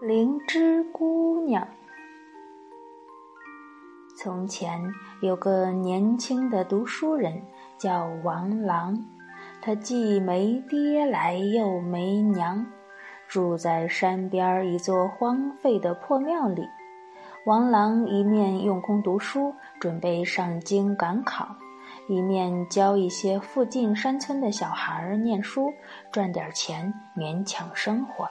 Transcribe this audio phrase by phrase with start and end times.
[0.00, 1.66] 灵芝姑娘。
[4.16, 4.80] 从前
[5.20, 7.42] 有个年轻的读书人，
[7.76, 8.96] 叫王郎。
[9.60, 12.64] 他既没爹来，又没娘，
[13.26, 16.68] 住在山边一座荒废的破庙里。
[17.44, 21.48] 王郎一面用功读书，准备上京赶考，
[22.08, 25.72] 一面教一些附近山村的小孩念书，
[26.12, 28.28] 赚点钱勉强生活。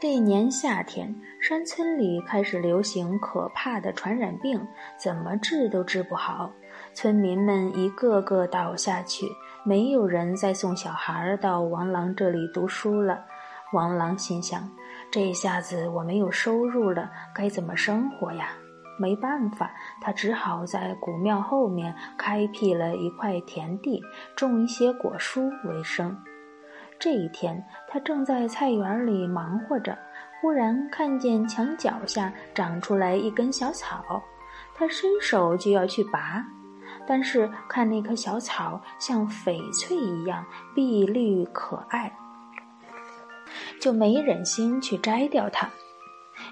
[0.00, 4.64] 这年夏天，山村里开始流行可怕的传染病，
[4.96, 6.52] 怎么治都治不好。
[6.94, 9.26] 村民们一个个倒下去，
[9.64, 13.24] 没有人再送小孩到王郎这里读书了。
[13.72, 14.70] 王郎心想：
[15.10, 18.50] 这下子我没有收入了，该怎么生活呀？
[19.00, 24.00] 没办法，他只好在古庙后面开辟了一块田地，
[24.36, 26.16] 种一些果蔬为生。
[26.98, 29.96] 这一天，他正在菜园里忙活着，
[30.40, 34.22] 忽然看见墙脚下长出来一根小草，
[34.74, 36.44] 他伸手就要去拔，
[37.06, 42.12] 但是看那棵小草像翡翠一样碧绿可爱，
[43.80, 45.70] 就没忍心去摘掉它。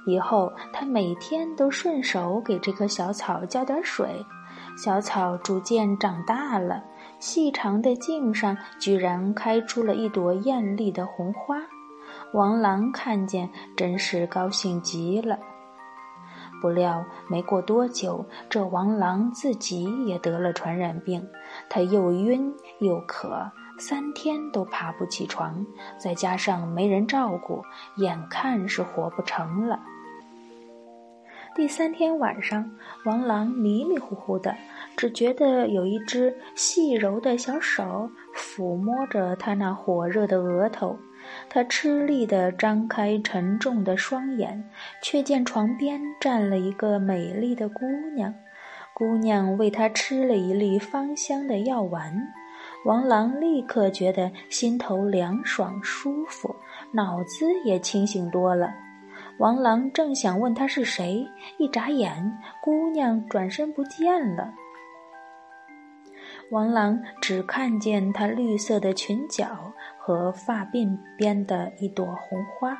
[0.07, 4.25] 以后，他每天都顺手给这棵小草浇点水，
[4.77, 6.83] 小草逐渐长大了。
[7.27, 11.57] 细长的茎上居然开出了一朵艳丽的红花，
[12.33, 15.37] 王郎看见真是高兴极了。
[16.63, 21.29] 不料没过多久，这王郎自己也得了传染病，
[21.69, 25.67] 他又晕又渴，三天都爬不起床，
[25.99, 27.61] 再加上没人照顾，
[27.97, 29.81] 眼看是活不成了。
[31.57, 32.71] 第三天晚上，
[33.05, 34.55] 王郎迷迷糊糊的。
[34.97, 40.99] 只觉得有一只细柔的小手抚摸着他那火热的额头，
[41.49, 44.63] 他吃力地张开沉重的双眼，
[45.03, 48.35] 却见床边站了一个美丽的姑娘。
[48.95, 52.15] 姑娘为他吃了一粒芳香的药丸，
[52.87, 56.57] 王郎立刻觉得心头凉爽舒服，
[56.93, 58.73] 脑子也清醒多了。
[59.39, 61.27] 王郎正想问她是谁，
[61.59, 64.51] 一眨眼，姑娘转身不见了。
[66.53, 69.47] 王郎只看见她绿色的裙角
[69.99, 72.77] 和发鬓边的一朵红花。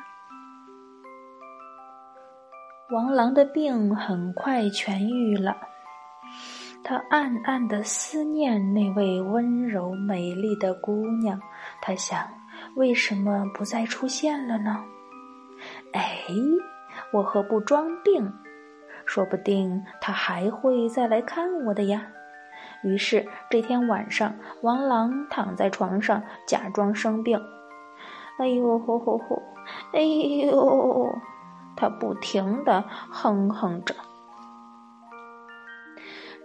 [2.91, 5.57] 王郎的病很快痊愈了，
[6.81, 11.37] 他暗暗的思念那位温柔美丽的姑娘。
[11.81, 12.25] 他想，
[12.77, 14.81] 为什么不再出现了呢？
[15.91, 16.23] 哎，
[17.11, 18.31] 我何不装病？
[19.05, 22.07] 说不定他还会再来看我的呀。
[22.83, 27.41] 于是这天晚上，王郎躺在床上假装生病。
[28.39, 29.41] 哎呦吼吼吼！
[29.93, 31.11] 哎呦！
[31.75, 33.95] 他不停的哼哼着。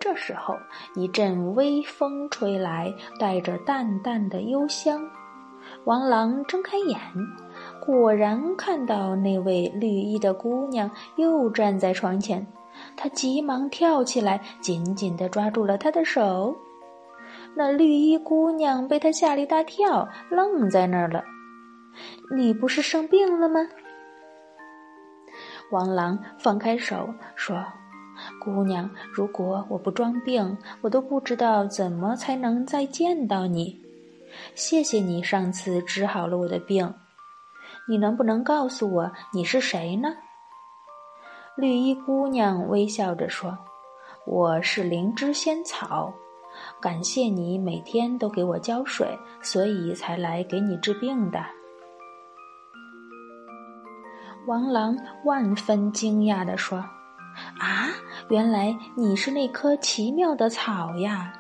[0.00, 0.56] 这时候，
[0.94, 5.00] 一阵微风吹来，带着淡淡的幽香。
[5.84, 6.99] 王郎睁开眼，
[7.84, 12.47] 果然看到那位绿衣的姑娘又站在床前。
[12.97, 16.56] 他急忙跳起来，紧紧地抓住了她的手。
[17.54, 21.22] 那绿衣姑娘被他吓了一大跳，愣在那儿了。
[22.34, 23.60] “你不是生病了吗？”
[25.70, 27.62] 王郎放开手说
[28.42, 33.78] ：“姑娘，如果我不装病，我都不知道怎么才能再见到你。
[34.54, 36.94] 谢谢你上次治好了我的病。
[37.88, 40.14] 你能不能告诉我你是谁呢？”
[41.62, 43.56] 绿衣姑娘微笑着说
[44.27, 46.12] ：“我是灵芝仙草，
[46.81, 51.39] 感谢你每天都给我浇水，所以才来给你治病的。”
[54.49, 56.78] 王郎万分惊讶地说
[57.61, 57.87] ：“啊，
[58.29, 61.33] 原来你是那棵奇妙的草呀！”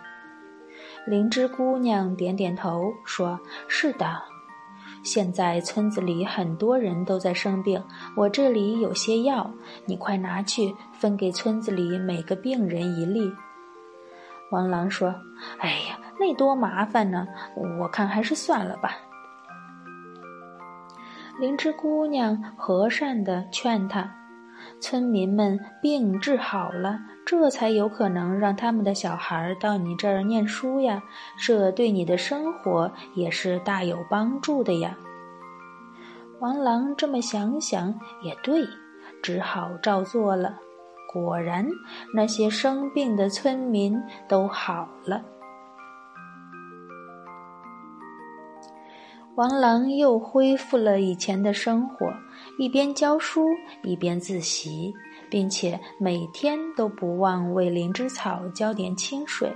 [1.04, 4.22] 灵芝姑娘点点头说：“是的。”
[5.02, 7.82] 现在村子里很多人都在生病，
[8.16, 9.50] 我这里有些药，
[9.84, 13.32] 你快拿去分给村子里每个病人一粒。
[14.50, 15.14] 王郎说
[15.58, 17.26] ：“哎呀，那多麻烦呢，
[17.80, 18.96] 我看还是算了吧。”
[21.40, 24.21] 灵芝姑娘和善的劝他。
[24.80, 31.02] 村民们病治好了，这才有可能让他们的小孩到你这儿念书呀。
[31.38, 34.96] 这对你的生活也是大有帮助的呀。
[36.40, 38.64] 王郎这么想想也对，
[39.22, 40.58] 只好照做了。
[41.12, 41.68] 果然，
[42.14, 45.22] 那些生病的村民都好了。
[49.34, 52.12] 王郎又恢复了以前的生活，
[52.58, 53.48] 一边教书
[53.82, 54.92] 一边自习，
[55.30, 59.50] 并且每天都不忘为灵芝草浇点清水。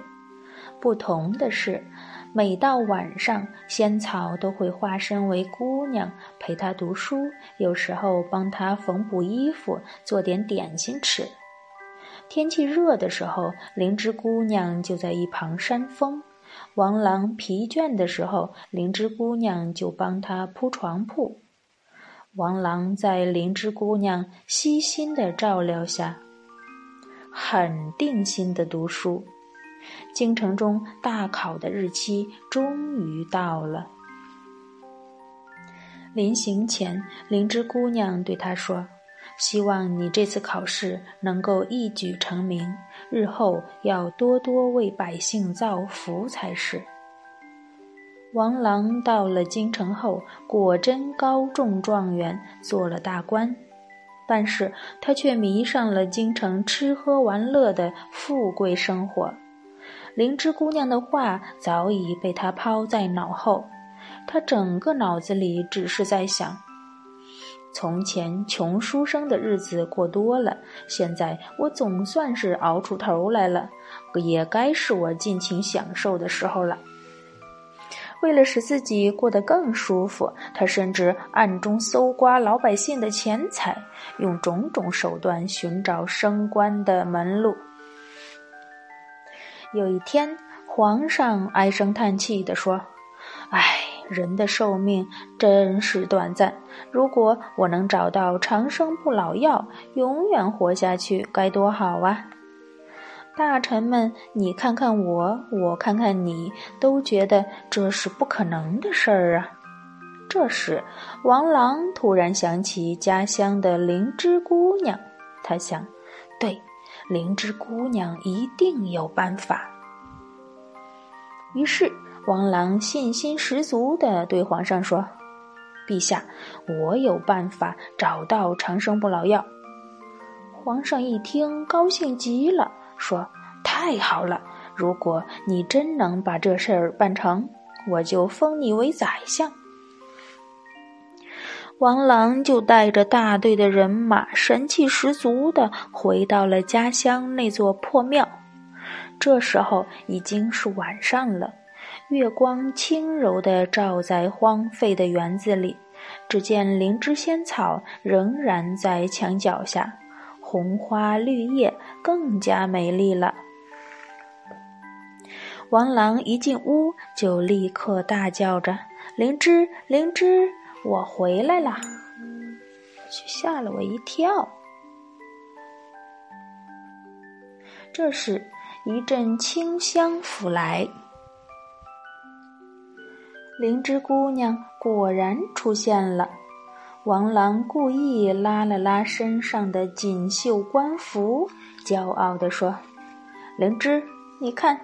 [0.80, 1.84] 不同的是，
[2.32, 7.18] 每到晚上，仙草都会化身为姑娘，陪他读书，
[7.58, 11.22] 有时候帮他缝补衣服，做点点心吃。
[12.30, 16.22] 天气热的时候，灵芝姑娘就在一旁扇风。
[16.76, 21.40] 王郎疲倦的时候，灵芝姑娘就帮他铺床铺。
[22.34, 26.18] 王郎在灵芝姑娘悉心的照料下，
[27.32, 29.24] 很定心的读书。
[30.14, 33.88] 京城中大考的日期终于到了。
[36.12, 38.86] 临行前，灵芝姑娘对他说。
[39.38, 42.66] 希望你这次考试能够一举成名，
[43.10, 46.82] 日后要多多为百姓造福才是。
[48.34, 53.56] 王郎到了京城后，果真高中状元，做了大官，
[54.28, 59.32] 但是他却迷上了京城吃喝玩乐的富贵生活。
[60.14, 63.64] 灵芝姑娘的话早已被他抛在脑后，
[64.26, 66.65] 他整个脑子里只是在想。
[67.78, 70.56] 从前穷书生的日子过多了，
[70.88, 73.68] 现在我总算是熬出头来了，
[74.14, 76.78] 也该是我尽情享受的时候了。
[78.22, 83.76] 为了使自己过得更舒服，他甚至暗中搜刮老百姓的钱财，
[84.20, 87.54] 用种种手段寻找升官的门路。
[89.74, 90.34] 有一天，
[90.66, 92.80] 皇上唉声叹气地说
[93.52, 95.06] ：“唉。”人的寿命
[95.38, 96.52] 真是短暂。
[96.90, 102.26] 如果我能找到长生不老药，永远活下去，该多好啊！
[103.36, 106.50] 大臣们，你看看我，我看看你，
[106.80, 109.50] 都觉得这是不可能的事儿啊。
[110.28, 110.82] 这时，
[111.22, 114.98] 王郎突然想起家乡的灵芝姑娘，
[115.42, 115.86] 他想，
[116.40, 116.58] 对，
[117.08, 119.68] 灵芝姑娘一定有办法。
[121.54, 121.92] 于是。
[122.26, 125.06] 王郎信心十足地对皇上说
[125.86, 126.24] ：“陛下，
[126.82, 129.44] 我有办法找到长生不老药。”
[130.52, 133.24] 皇上一听，高兴极了，说
[133.62, 134.42] ：“太好了！
[134.74, 137.48] 如果你真能把这事儿办成，
[137.88, 139.52] 我就封你为宰相。”
[141.78, 148.28] 王郎就带着大队的人马，神气十足地回到了家乡那座破庙。
[149.20, 151.54] 这时候已经是晚上了。
[152.08, 155.76] 月光轻柔地照在荒废的园子里，
[156.28, 159.92] 只见灵芝仙草仍然在墙角下，
[160.40, 161.74] 红花绿叶
[162.04, 163.34] 更加美丽了。
[165.70, 168.78] 王郎一进屋就立刻大叫着
[169.18, 170.48] ：“灵芝，灵芝，
[170.84, 171.74] 我回来了！”
[173.10, 174.48] 却吓了我一跳。
[177.92, 178.40] 这时，
[178.84, 180.86] 一阵清香拂来。
[183.58, 186.28] 灵芝姑娘果然出现了，
[187.04, 191.48] 王郎故意拉了拉身上的锦绣官服，
[191.86, 192.74] 骄傲地说
[193.56, 194.02] ：“灵芝，
[194.38, 194.78] 你看，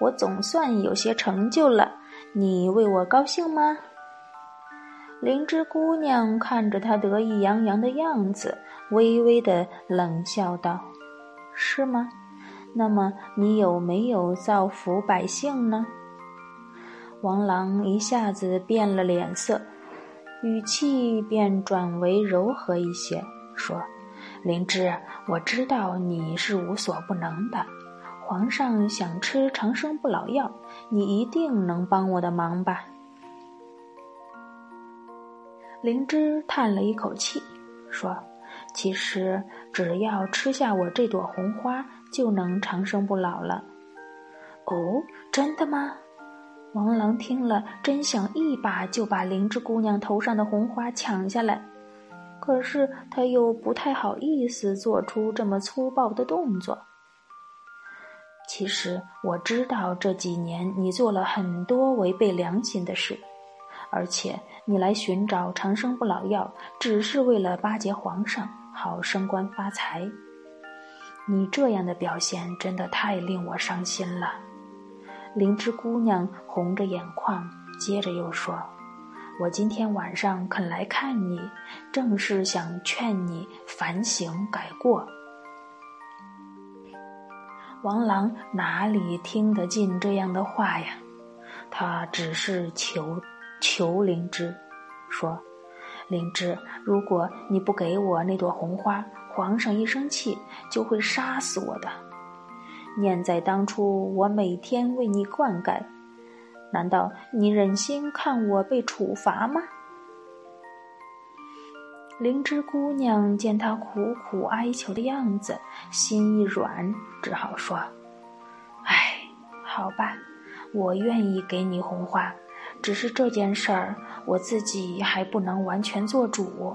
[0.00, 1.92] 我总算有些成就了，
[2.32, 3.78] 你为我高兴吗？”
[5.22, 8.58] 灵芝姑娘看着他得意洋洋的样子，
[8.90, 10.80] 微微的冷笑道
[11.54, 12.08] ：“是吗？
[12.74, 15.86] 那么你有没有造福百姓呢？”
[17.22, 19.60] 王郎一下子变了脸色，
[20.42, 23.82] 语气便转为柔和一些，说
[24.44, 24.94] ：“灵芝，
[25.26, 27.64] 我知道你是无所不能的。
[28.26, 30.50] 皇上想吃长生不老药，
[30.90, 32.84] 你一定能帮我的忙吧？”
[35.82, 37.42] 灵芝叹了一口气，
[37.90, 38.14] 说
[38.74, 39.42] ：“其实
[39.72, 43.64] 只要吃下我这朵红花，就能长生不老了。”
[44.66, 45.94] 哦，真的吗？
[46.76, 51.58] 王郎听了，真想一把就把灵芝姑娘头上的红花抢下来，
[52.38, 56.78] 可是他又不太好意思做出这么粗暴的动作。
[58.46, 63.18] 其实我知道这几年你做了很多违背良心的事，
[63.90, 70.06] 而且你来寻找长生不老药，只是为了巴结皇上，好升官发财。
[71.26, 74.34] 你这样的表现真的太令我伤心了。
[75.36, 77.46] 灵芝姑娘红着眼眶，
[77.78, 78.58] 接着又说
[79.38, 81.38] ：“我今天晚上肯来看你，
[81.92, 85.06] 正是想劝你反省改过。”
[87.84, 90.86] 王郎哪里听得进这样的话呀？
[91.70, 93.20] 他只是求
[93.60, 94.56] 求灵芝，
[95.10, 95.38] 说
[96.08, 100.38] ：“灵芝，如果你不给我那朵红花，皇上一生气
[100.70, 102.05] 就会杀死我的。
[102.96, 105.80] 念在当初，我每天为你灌溉，
[106.72, 109.60] 难道你忍心看我被处罚吗？”
[112.18, 115.58] 灵芝姑娘见他苦苦哀求的样子，
[115.90, 117.76] 心一软，只好说
[118.84, 119.18] ：“哎，
[119.62, 120.16] 好吧，
[120.72, 122.34] 我愿意给你红花，
[122.80, 126.74] 只是这件事儿我自己还不能完全做主。”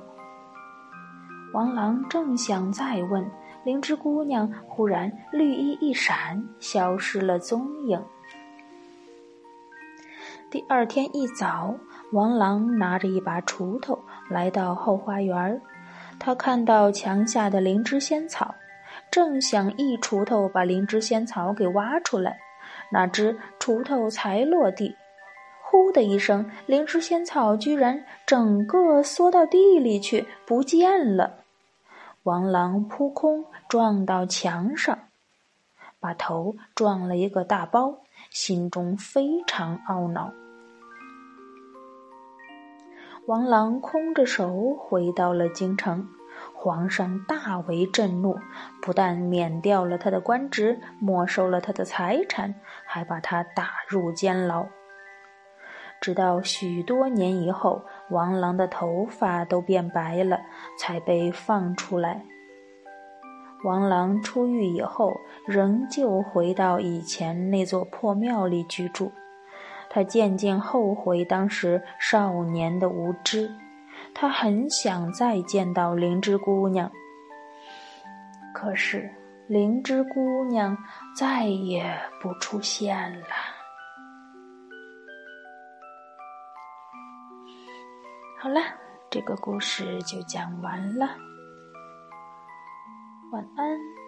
[1.54, 3.30] 王郎正想再问，
[3.64, 8.04] 灵芝姑娘忽然绿衣一闪，消失了踪影。
[10.50, 11.76] 第二天一早。
[12.12, 13.98] 王郎拿着一把锄头
[14.30, 15.62] 来到后花园，
[16.20, 18.54] 他看到墙下的灵芝仙草，
[19.10, 22.38] 正想一锄头把灵芝仙草给挖出来，
[22.92, 24.94] 哪知锄头才落地，
[25.64, 31.46] 呼的一声，灵芝仙草居然整个缩到地里去不见了。
[32.24, 35.00] 王郎扑空撞到墙上，
[36.00, 37.98] 把头撞了一个大包，
[38.30, 40.32] 心中非常懊恼。
[43.26, 46.08] 王郎空着手回到了京城，
[46.54, 48.38] 皇上大为震怒，
[48.84, 52.54] 不但免掉了他的官职，没收了他的财产，
[52.86, 54.68] 还把他打入监牢。
[56.02, 60.42] 直到许多年以后，王郎的头发都变白了，
[60.78, 62.26] 才被放出来。
[63.64, 65.14] 王郎出狱以后，
[65.46, 69.12] 仍旧回到以前那座破庙里居住。
[69.92, 73.52] 他渐渐后悔当时少年的无知，
[74.16, 76.90] 他很想再见到灵芝姑娘，
[78.56, 79.08] 可是
[79.48, 80.76] 灵芝姑娘
[81.16, 83.28] 再也不出现了。
[88.42, 88.60] 好了，
[89.12, 91.06] 这个故事就讲完了，
[93.32, 94.01] 晚安。